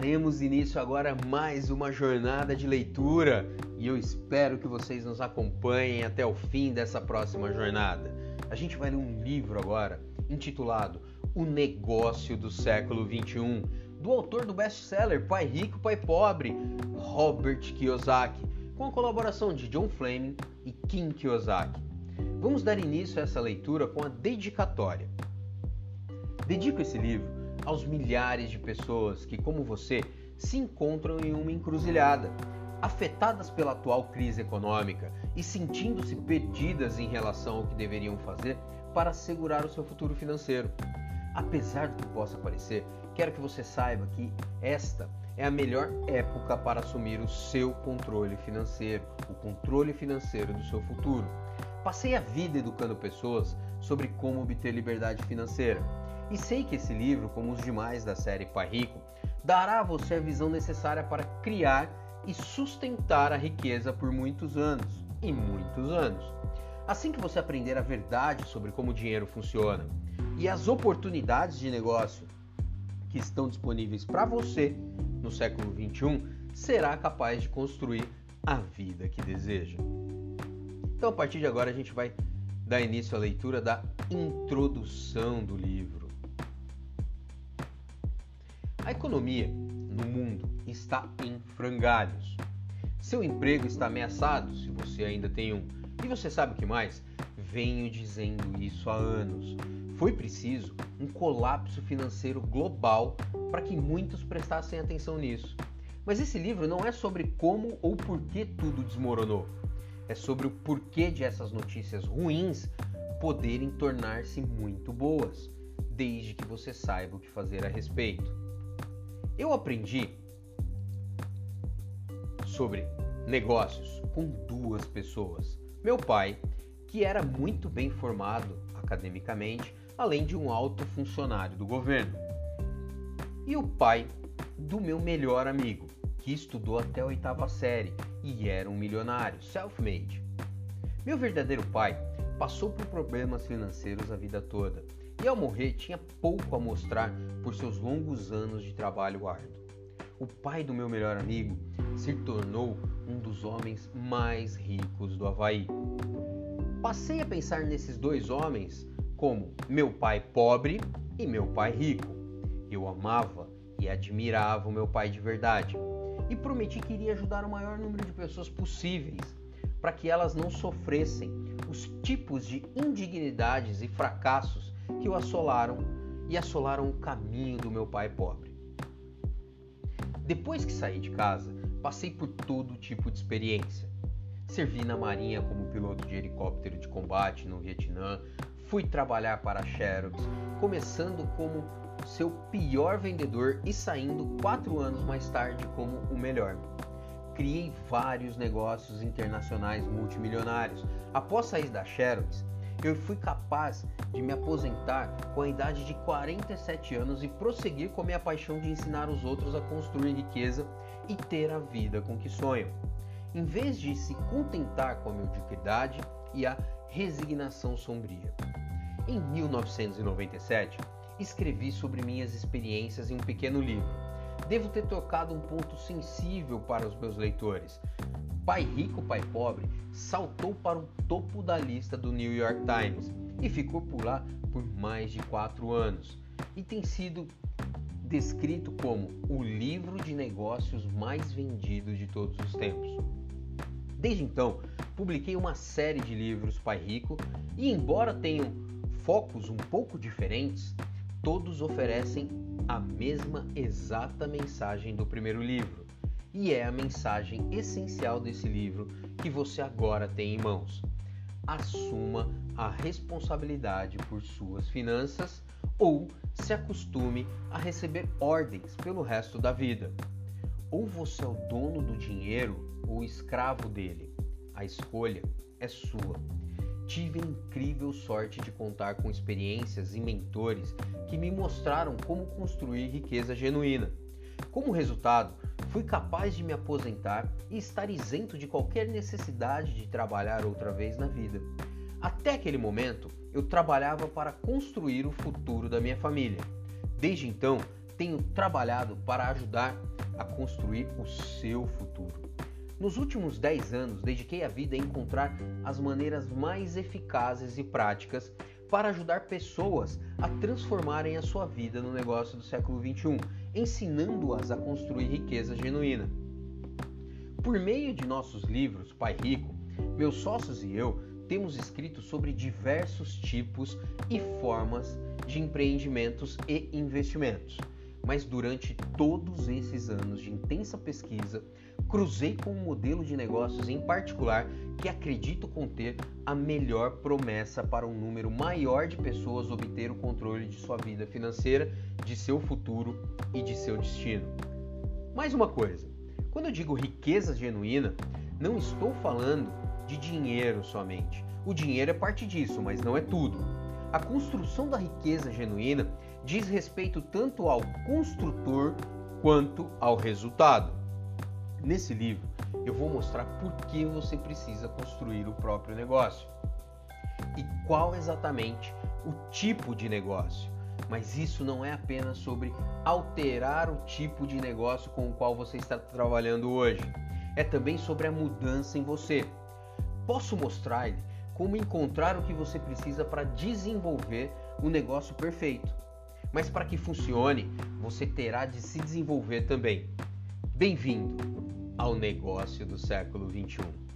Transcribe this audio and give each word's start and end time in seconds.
Daremos 0.00 0.40
início 0.40 0.80
agora 0.80 1.12
a 1.12 1.26
mais 1.26 1.68
uma 1.68 1.92
jornada 1.92 2.56
de 2.56 2.66
leitura 2.66 3.46
e 3.78 3.86
eu 3.86 3.98
espero 3.98 4.56
que 4.56 4.66
vocês 4.66 5.04
nos 5.04 5.20
acompanhem 5.20 6.04
até 6.04 6.24
o 6.24 6.34
fim 6.34 6.72
dessa 6.72 7.02
próxima 7.02 7.52
jornada. 7.52 8.10
A 8.48 8.54
gente 8.54 8.78
vai 8.78 8.88
ler 8.88 8.96
um 8.96 9.22
livro 9.22 9.58
agora 9.58 10.00
intitulado 10.30 11.02
O 11.34 11.44
Negócio 11.44 12.34
do 12.34 12.50
Século 12.50 13.04
XXI, 13.04 13.62
do 14.00 14.10
autor 14.10 14.46
do 14.46 14.54
best-seller 14.54 15.26
Pai 15.26 15.44
Rico, 15.44 15.78
Pai 15.78 15.98
Pobre, 15.98 16.56
Robert 16.94 17.60
Kiyosaki, 17.60 18.42
com 18.78 18.86
a 18.86 18.92
colaboração 18.92 19.52
de 19.52 19.68
John 19.68 19.90
Fleming 19.90 20.34
e 20.64 20.72
Kim 20.72 21.10
Kiyosaki. 21.10 21.78
Vamos 22.40 22.62
dar 22.62 22.78
início 22.78 23.20
a 23.20 23.24
essa 23.24 23.38
leitura 23.38 23.86
com 23.86 24.02
a 24.02 24.08
dedicatória. 24.08 25.06
Dedico 26.46 26.80
esse 26.80 26.96
livro 26.96 27.39
aos 27.64 27.84
milhares 27.84 28.50
de 28.50 28.58
pessoas 28.58 29.24
que, 29.24 29.36
como 29.36 29.64
você, 29.64 30.02
se 30.36 30.56
encontram 30.56 31.18
em 31.20 31.32
uma 31.32 31.52
encruzilhada, 31.52 32.30
afetadas 32.80 33.50
pela 33.50 33.72
atual 33.72 34.04
crise 34.04 34.40
econômica 34.40 35.12
e 35.36 35.42
sentindo-se 35.42 36.16
perdidas 36.16 36.98
em 36.98 37.08
relação 37.08 37.58
ao 37.58 37.66
que 37.66 37.74
deveriam 37.74 38.16
fazer 38.18 38.56
para 38.94 39.10
assegurar 39.10 39.64
o 39.64 39.68
seu 39.68 39.84
futuro 39.84 40.14
financeiro. 40.14 40.70
Apesar 41.34 41.88
do 41.88 42.02
que 42.02 42.08
possa 42.08 42.38
parecer, 42.38 42.84
quero 43.14 43.32
que 43.32 43.40
você 43.40 43.62
saiba 43.62 44.06
que 44.08 44.32
esta 44.62 45.08
é 45.36 45.44
a 45.44 45.50
melhor 45.50 45.90
época 46.06 46.56
para 46.56 46.80
assumir 46.80 47.20
o 47.20 47.28
seu 47.28 47.72
controle 47.72 48.36
financeiro, 48.38 49.04
o 49.28 49.34
controle 49.34 49.92
financeiro 49.92 50.52
do 50.52 50.64
seu 50.64 50.82
futuro. 50.82 51.26
Passei 51.84 52.14
a 52.14 52.20
vida 52.20 52.58
educando 52.58 52.96
pessoas 52.96 53.56
sobre 53.80 54.08
como 54.08 54.42
obter 54.42 54.72
liberdade 54.72 55.22
financeira 55.24 55.82
e 56.30 56.36
sei 56.36 56.64
que 56.64 56.76
esse 56.76 56.92
livro, 56.92 57.28
como 57.30 57.52
os 57.52 57.60
demais 57.60 58.04
da 58.04 58.14
série 58.14 58.46
Pai 58.46 58.68
Rico, 58.68 58.98
dará 59.44 59.80
a 59.80 59.82
você 59.82 60.14
a 60.14 60.20
visão 60.20 60.48
necessária 60.48 61.02
para 61.02 61.24
criar 61.42 61.90
e 62.26 62.34
sustentar 62.34 63.32
a 63.32 63.36
riqueza 63.36 63.92
por 63.92 64.12
muitos 64.12 64.56
anos 64.56 65.04
e 65.22 65.32
muitos 65.32 65.90
anos. 65.90 66.24
Assim 66.86 67.12
que 67.12 67.20
você 67.20 67.38
aprender 67.38 67.76
a 67.78 67.82
verdade 67.82 68.46
sobre 68.46 68.72
como 68.72 68.90
o 68.90 68.94
dinheiro 68.94 69.26
funciona 69.26 69.86
e 70.38 70.48
as 70.48 70.68
oportunidades 70.68 71.58
de 71.58 71.70
negócio 71.70 72.26
que 73.08 73.18
estão 73.18 73.48
disponíveis 73.48 74.04
para 74.04 74.24
você 74.24 74.76
no 75.22 75.30
século 75.30 75.70
21, 75.72 76.26
será 76.54 76.96
capaz 76.96 77.42
de 77.42 77.48
construir 77.48 78.08
a 78.46 78.56
vida 78.56 79.08
que 79.08 79.20
deseja. 79.22 79.76
Então, 80.96 81.10
a 81.10 81.12
partir 81.12 81.40
de 81.40 81.46
agora, 81.46 81.70
a 81.70 81.74
gente 81.74 81.92
vai 81.92 82.12
dar 82.66 82.80
início 82.80 83.16
à 83.16 83.20
leitura 83.20 83.60
da 83.60 83.82
introdução 84.10 85.42
do 85.44 85.56
livro. 85.56 86.09
A 88.90 88.92
economia 88.92 89.46
no 89.46 90.04
mundo 90.04 90.50
está 90.66 91.08
em 91.24 91.38
frangalhos. 91.54 92.36
Seu 93.00 93.22
emprego 93.22 93.64
está 93.64 93.86
ameaçado, 93.86 94.52
se 94.56 94.68
você 94.68 95.04
ainda 95.04 95.28
tem 95.28 95.52
um. 95.52 95.62
E 96.02 96.08
você 96.08 96.28
sabe 96.28 96.54
o 96.54 96.56
que 96.56 96.66
mais? 96.66 97.00
Venho 97.38 97.88
dizendo 97.88 98.60
isso 98.60 98.90
há 98.90 98.96
anos. 98.96 99.56
Foi 99.96 100.10
preciso 100.10 100.74
um 100.98 101.06
colapso 101.06 101.80
financeiro 101.82 102.40
global 102.40 103.16
para 103.52 103.62
que 103.62 103.76
muitos 103.76 104.24
prestassem 104.24 104.80
atenção 104.80 105.16
nisso. 105.18 105.56
Mas 106.04 106.18
esse 106.18 106.36
livro 106.36 106.66
não 106.66 106.80
é 106.84 106.90
sobre 106.90 107.32
como 107.38 107.78
ou 107.80 107.94
por 107.94 108.20
que 108.22 108.44
tudo 108.44 108.82
desmoronou. 108.82 109.46
É 110.08 110.16
sobre 110.16 110.48
o 110.48 110.50
porquê 110.50 111.12
de 111.12 111.22
essas 111.22 111.52
notícias 111.52 112.04
ruins 112.04 112.68
poderem 113.20 113.70
tornar-se 113.70 114.40
muito 114.40 114.92
boas, 114.92 115.48
desde 115.92 116.34
que 116.34 116.44
você 116.44 116.74
saiba 116.74 117.18
o 117.18 117.20
que 117.20 117.28
fazer 117.28 117.64
a 117.64 117.68
respeito. 117.68 118.49
Eu 119.40 119.54
aprendi 119.54 120.06
sobre 122.44 122.84
negócios 123.26 124.02
com 124.14 124.26
duas 124.46 124.84
pessoas. 124.84 125.58
Meu 125.82 125.96
pai, 125.96 126.38
que 126.86 127.06
era 127.06 127.22
muito 127.22 127.66
bem 127.66 127.88
formado 127.88 128.54
academicamente, 128.74 129.74
além 129.96 130.26
de 130.26 130.36
um 130.36 130.52
alto 130.52 130.84
funcionário 130.88 131.56
do 131.56 131.64
governo. 131.64 132.18
E 133.46 133.56
o 133.56 133.66
pai 133.66 134.06
do 134.58 134.78
meu 134.78 135.00
melhor 135.00 135.46
amigo, 135.46 135.88
que 136.18 136.34
estudou 136.34 136.78
até 136.78 137.00
a 137.00 137.06
oitava 137.06 137.48
série 137.48 137.94
e 138.22 138.46
era 138.46 138.68
um 138.68 138.76
milionário, 138.76 139.42
self-made. 139.42 140.22
Meu 141.02 141.16
verdadeiro 141.16 141.64
pai 141.68 141.96
passou 142.38 142.68
por 142.68 142.84
problemas 142.88 143.46
financeiros 143.46 144.12
a 144.12 144.16
vida 144.16 144.42
toda 144.42 144.84
e 145.22 145.28
ao 145.28 145.36
morrer 145.36 145.72
tinha 145.72 145.98
pouco 145.98 146.56
a 146.56 146.58
mostrar 146.58 147.12
por 147.42 147.54
seus 147.54 147.78
longos 147.78 148.32
anos 148.32 148.62
de 148.62 148.72
trabalho 148.72 149.28
árduo. 149.28 149.60
O 150.18 150.26
pai 150.26 150.64
do 150.64 150.72
meu 150.72 150.88
melhor 150.88 151.18
amigo 151.18 151.56
se 151.96 152.14
tornou 152.14 152.76
um 153.06 153.18
dos 153.18 153.44
homens 153.44 153.90
mais 153.94 154.54
ricos 154.56 155.16
do 155.16 155.26
Havaí. 155.26 155.66
Passei 156.82 157.20
a 157.20 157.26
pensar 157.26 157.64
nesses 157.64 157.98
dois 157.98 158.30
homens 158.30 158.86
como 159.16 159.54
meu 159.68 159.92
pai 159.92 160.20
pobre 160.20 160.80
e 161.18 161.26
meu 161.26 161.46
pai 161.48 161.72
rico. 161.72 162.08
Eu 162.70 162.88
amava 162.88 163.48
e 163.78 163.88
admirava 163.88 164.68
o 164.68 164.72
meu 164.72 164.86
pai 164.86 165.10
de 165.10 165.20
verdade 165.20 165.76
e 166.30 166.36
prometi 166.36 166.80
que 166.80 166.94
iria 166.94 167.12
ajudar 167.12 167.44
o 167.44 167.50
maior 167.50 167.78
número 167.78 168.06
de 168.06 168.12
pessoas 168.12 168.48
possíveis 168.48 169.20
para 169.80 169.92
que 169.92 170.08
elas 170.08 170.34
não 170.34 170.50
sofressem 170.50 171.30
os 171.68 171.90
tipos 172.02 172.46
de 172.46 172.62
indignidades 172.74 173.82
e 173.82 173.88
fracassos 173.88 174.69
que 174.98 175.08
o 175.08 175.14
assolaram 175.14 175.78
e 176.28 176.36
assolaram 176.36 176.88
o 176.88 176.94
caminho 176.94 177.58
do 177.58 177.70
meu 177.70 177.86
pai 177.86 178.08
pobre. 178.08 178.50
Depois 180.24 180.64
que 180.64 180.72
saí 180.72 181.00
de 181.00 181.10
casa, 181.10 181.52
passei 181.82 182.10
por 182.10 182.28
todo 182.28 182.76
tipo 182.76 183.10
de 183.10 183.18
experiência. 183.18 183.88
Servi 184.48 184.84
na 184.84 184.96
Marinha 184.96 185.42
como 185.42 185.66
piloto 185.66 186.06
de 186.06 186.14
helicóptero 186.14 186.78
de 186.78 186.88
combate 186.88 187.48
no 187.48 187.58
Vietnã, 187.58 188.20
fui 188.66 188.84
trabalhar 188.84 189.42
para 189.42 189.60
a 189.60 189.64
Xerox, 189.64 190.16
começando 190.60 191.26
como 191.36 191.64
seu 192.06 192.30
pior 192.50 192.98
vendedor 192.98 193.60
e 193.64 193.72
saindo 193.72 194.40
quatro 194.40 194.78
anos 194.78 195.02
mais 195.04 195.28
tarde 195.30 195.66
como 195.74 195.98
o 196.10 196.16
melhor. 196.16 196.56
Criei 197.34 197.72
vários 197.88 198.36
negócios 198.36 199.02
internacionais 199.02 199.84
multimilionários. 199.86 200.84
Após 201.12 201.46
sair 201.46 201.68
da 201.68 201.84
Xerox, 201.84 202.44
eu 202.82 202.94
fui 202.94 203.16
capaz 203.16 203.84
de 204.12 204.22
me 204.22 204.32
aposentar 204.32 205.08
com 205.34 205.42
a 205.42 205.48
idade 205.48 205.84
de 205.84 205.94
47 206.04 206.94
anos 206.96 207.22
e 207.22 207.28
prosseguir 207.28 207.90
com 207.90 208.00
a 208.00 208.04
minha 208.04 208.18
paixão 208.18 208.58
de 208.58 208.70
ensinar 208.70 209.08
os 209.08 209.24
outros 209.24 209.54
a 209.54 209.60
construir 209.60 210.14
riqueza 210.14 210.66
e 211.08 211.14
ter 211.14 211.50
a 211.50 211.58
vida 211.58 212.00
com 212.00 212.16
que 212.16 212.28
sonham, 212.28 212.68
em 213.34 213.44
vez 213.44 213.78
de 213.78 213.94
se 213.94 214.14
contentar 214.30 214.96
com 214.96 215.10
a 215.10 215.12
mediocridade 215.12 216.00
e 216.32 216.46
a 216.46 216.56
resignação 216.88 217.76
sombria. 217.76 218.34
Em 219.06 219.20
1997, 219.20 220.78
escrevi 221.18 221.70
sobre 221.70 222.02
minhas 222.02 222.34
experiências 222.34 223.10
em 223.10 223.14
um 223.14 223.18
pequeno 223.18 223.60
livro. 223.60 223.88
Devo 224.48 224.68
ter 224.68 224.86
tocado 224.86 225.34
um 225.34 225.40
ponto 225.40 225.76
sensível 225.76 226.58
para 226.60 226.86
os 226.86 226.94
meus 226.96 227.16
leitores, 227.16 227.80
Pai 228.44 228.64
Rico, 228.64 229.02
Pai 229.02 229.20
Pobre 229.32 229.66
saltou 229.92 230.54
para 230.54 230.78
o 230.78 230.88
topo 231.06 231.42
da 231.42 231.58
lista 231.58 231.96
do 231.96 232.12
New 232.12 232.34
York 232.34 232.60
Times 232.60 233.12
e 233.40 233.48
ficou 233.48 233.82
por 233.82 234.04
lá 234.04 234.24
por 234.52 234.64
mais 234.64 235.12
de 235.12 235.18
quatro 235.20 235.72
anos 235.72 236.18
e 236.56 236.62
tem 236.62 236.82
sido 236.82 237.28
descrito 238.04 238.72
como 238.72 239.10
o 239.28 239.42
livro 239.42 240.02
de 240.02 240.14
negócios 240.14 240.84
mais 240.86 241.30
vendido 241.32 241.94
de 241.94 242.06
todos 242.06 242.36
os 242.44 242.52
tempos. 242.54 242.96
Desde 243.98 244.24
então, 244.24 244.60
publiquei 244.96 245.36
uma 245.36 245.54
série 245.54 246.00
de 246.00 246.14
livros 246.14 246.58
Pai 246.58 246.78
Rico 246.78 247.16
e, 247.56 247.70
embora 247.70 248.14
tenham 248.14 248.52
focos 249.02 249.48
um 249.48 249.56
pouco 249.56 249.98
diferentes, 249.98 250.74
todos 251.22 251.60
oferecem 251.62 252.28
a 252.66 252.80
mesma 252.80 253.46
exata 253.54 254.26
mensagem 254.26 254.96
do 254.96 255.06
primeiro 255.06 255.42
livro 255.42 255.89
e 256.32 256.52
é 256.52 256.64
a 256.64 256.72
mensagem 256.72 257.52
essencial 257.52 258.20
desse 258.20 258.48
livro 258.48 258.88
que 259.18 259.28
você 259.28 259.60
agora 259.60 260.08
tem 260.08 260.34
em 260.34 260.38
mãos. 260.38 260.82
Assuma 261.46 262.28
a 262.56 262.68
responsabilidade 262.68 263.96
por 264.08 264.22
suas 264.22 264.68
finanças 264.68 265.42
ou 265.78 266.08
se 266.34 266.52
acostume 266.52 267.26
a 267.50 267.58
receber 267.58 268.08
ordens 268.20 268.74
pelo 268.76 269.02
resto 269.02 269.38
da 269.38 269.50
vida. 269.50 269.92
Ou 270.70 270.86
você 270.86 271.24
é 271.24 271.26
o 271.26 271.34
dono 271.48 271.82
do 271.82 271.96
dinheiro 271.96 272.80
ou 272.86 273.02
escravo 273.02 273.68
dele. 273.68 274.14
A 274.54 274.64
escolha 274.64 275.22
é 275.58 275.66
sua. 275.66 276.20
Tive 276.86 277.20
a 277.20 277.24
incrível 277.24 277.92
sorte 277.92 278.40
de 278.40 278.50
contar 278.50 278.96
com 278.96 279.10
experiências 279.10 279.94
e 279.94 280.00
mentores 280.00 280.74
que 281.08 281.16
me 281.16 281.30
mostraram 281.30 281.96
como 282.06 282.26
construir 282.26 282.88
riqueza 282.88 283.34
genuína. 283.34 283.90
Como 284.50 284.72
resultado, 284.72 285.34
fui 285.70 285.84
capaz 285.84 286.34
de 286.34 286.42
me 286.42 286.52
aposentar 286.52 287.32
e 287.48 287.56
estar 287.56 287.88
isento 287.90 288.36
de 288.36 288.46
qualquer 288.46 288.88
necessidade 288.88 289.72
de 289.72 289.86
trabalhar 289.86 290.44
outra 290.44 290.72
vez 290.72 290.96
na 290.98 291.06
vida. 291.06 291.40
Até 292.00 292.34
aquele 292.34 292.58
momento, 292.58 293.08
eu 293.32 293.42
trabalhava 293.42 294.08
para 294.08 294.32
construir 294.32 295.06
o 295.06 295.12
futuro 295.12 295.68
da 295.68 295.80
minha 295.80 295.96
família. 295.96 296.40
Desde 296.98 297.28
então, 297.28 297.58
tenho 297.96 298.20
trabalhado 298.34 298.96
para 299.06 299.28
ajudar 299.28 299.76
a 300.18 300.24
construir 300.24 300.88
o 300.98 301.06
seu 301.06 301.66
futuro. 301.66 302.30
Nos 302.80 302.96
últimos 302.96 303.38
10 303.38 303.74
anos, 303.74 304.02
dediquei 304.02 304.42
a 304.42 304.48
vida 304.48 304.74
a 304.74 304.78
encontrar 304.78 305.38
as 305.62 305.78
maneiras 305.78 306.26
mais 306.28 306.76
eficazes 306.76 307.58
e 307.58 307.62
práticas 307.62 308.32
para 308.70 308.88
ajudar 308.88 309.26
pessoas 309.26 309.98
a 310.18 310.28
transformarem 310.40 311.16
a 311.16 311.22
sua 311.22 311.44
vida 311.44 311.82
no 311.82 311.92
negócio 311.92 312.38
do 312.38 312.44
século 312.44 312.78
21, 312.78 313.16
ensinando-as 313.54 314.50
a 314.50 314.56
construir 314.56 315.06
riqueza 315.06 315.56
genuína. 315.56 316.08
Por 317.42 317.58
meio 317.58 317.92
de 317.92 318.06
nossos 318.06 318.44
livros 318.44 318.92
Pai 318.92 319.16
Rico, 319.20 319.52
meus 319.96 320.16
sócios 320.16 320.62
e 320.62 320.72
eu 320.74 321.00
temos 321.26 321.56
escrito 321.56 322.00
sobre 322.00 322.32
diversos 322.32 323.14
tipos 323.14 323.78
e 324.08 324.20
formas 324.40 324.98
de 325.26 325.40
empreendimentos 325.40 326.36
e 326.48 326.68
investimentos. 326.72 327.58
Mas 328.06 328.24
durante 328.24 328.74
todos 328.96 329.48
esses 329.48 329.88
anos 329.90 330.20
de 330.20 330.30
intensa 330.30 330.76
pesquisa, 330.76 331.42
cruzei 331.88 332.36
com 332.36 332.52
um 332.52 332.64
modelo 332.64 333.04
de 333.04 333.16
negócios 333.16 333.68
em 333.68 333.80
particular 333.80 334.46
que 334.78 334.88
acredito 334.88 335.48
conter 335.48 335.96
a 336.24 336.34
melhor 336.34 336.98
promessa 336.98 337.62
para 337.62 337.86
um 337.86 337.92
número 337.92 338.30
maior 338.30 338.86
de 338.86 338.96
pessoas 338.96 339.50
obter 339.50 339.90
o 339.90 339.96
controle 339.96 340.46
de 340.46 340.56
sua 340.56 340.76
vida 340.76 341.06
financeira, 341.06 341.72
de 342.04 342.16
seu 342.16 342.40
futuro 342.40 342.96
e 343.34 343.42
de 343.42 343.56
seu 343.56 343.76
destino. 343.76 344.24
Mais 345.14 345.34
uma 345.34 345.48
coisa, 345.48 345.88
quando 346.30 346.46
eu 346.46 346.52
digo 346.52 346.74
riqueza 346.74 347.34
genuína, 347.34 347.94
não 348.40 348.56
estou 348.56 348.94
falando 348.94 349.52
de 349.86 349.96
dinheiro 349.96 350.64
somente. 350.64 351.24
O 351.44 351.52
dinheiro 351.52 351.90
é 351.90 351.94
parte 351.94 352.26
disso, 352.26 352.62
mas 352.62 352.80
não 352.80 352.96
é 352.96 353.00
tudo. 353.00 353.36
A 353.92 353.98
construção 353.98 354.68
da 354.68 354.78
riqueza 354.78 355.32
genuína 355.32 355.90
diz 356.24 356.48
respeito 356.48 357.00
tanto 357.00 357.48
ao 357.48 357.60
construtor 357.86 358.74
quanto 359.22 359.70
ao 359.80 359.96
resultado. 359.96 360.72
Nesse 361.62 361.92
livro, 361.92 362.26
eu 362.64 362.74
vou 362.74 362.88
mostrar 362.88 363.24
por 363.40 363.52
que 363.66 363.84
você 363.84 364.16
precisa 364.16 364.68
construir 364.68 365.26
o 365.28 365.32
próprio 365.32 365.74
negócio 365.74 366.26
e 367.36 367.44
qual 367.66 367.94
exatamente 367.94 368.74
o 369.04 369.30
tipo 369.30 369.74
de 369.74 369.88
negócio. 369.88 370.50
Mas 370.88 371.16
isso 371.16 371.44
não 371.44 371.64
é 371.64 371.72
apenas 371.72 372.18
sobre 372.18 372.52
alterar 372.84 373.70
o 373.70 373.76
tipo 373.84 374.26
de 374.26 374.36
negócio 374.36 374.90
com 374.90 375.08
o 375.08 375.12
qual 375.12 375.34
você 375.34 375.56
está 375.56 375.78
trabalhando 375.78 376.50
hoje. 376.50 376.80
É 377.36 377.44
também 377.44 377.78
sobre 377.78 378.06
a 378.06 378.12
mudança 378.12 378.78
em 378.78 378.82
você. 378.82 379.24
Posso 380.06 380.36
mostrar-lhe 380.36 380.98
como 381.34 381.56
encontrar 381.56 382.18
o 382.18 382.22
que 382.22 382.32
você 382.32 382.58
precisa 382.58 383.04
para 383.04 383.24
desenvolver 383.24 384.32
o 384.62 384.68
negócio 384.68 385.14
perfeito. 385.14 385.72
Mas 386.32 386.48
para 386.48 386.64
que 386.64 386.76
funcione, 386.76 387.50
você 387.80 388.06
terá 388.06 388.46
de 388.46 388.60
se 388.60 388.78
desenvolver 388.78 389.42
também. 389.42 389.90
Bem-vindo 390.54 391.16
ao 391.76 391.94
negócio 391.94 392.64
do 392.64 392.78
século 392.78 393.26
21. 393.26 393.89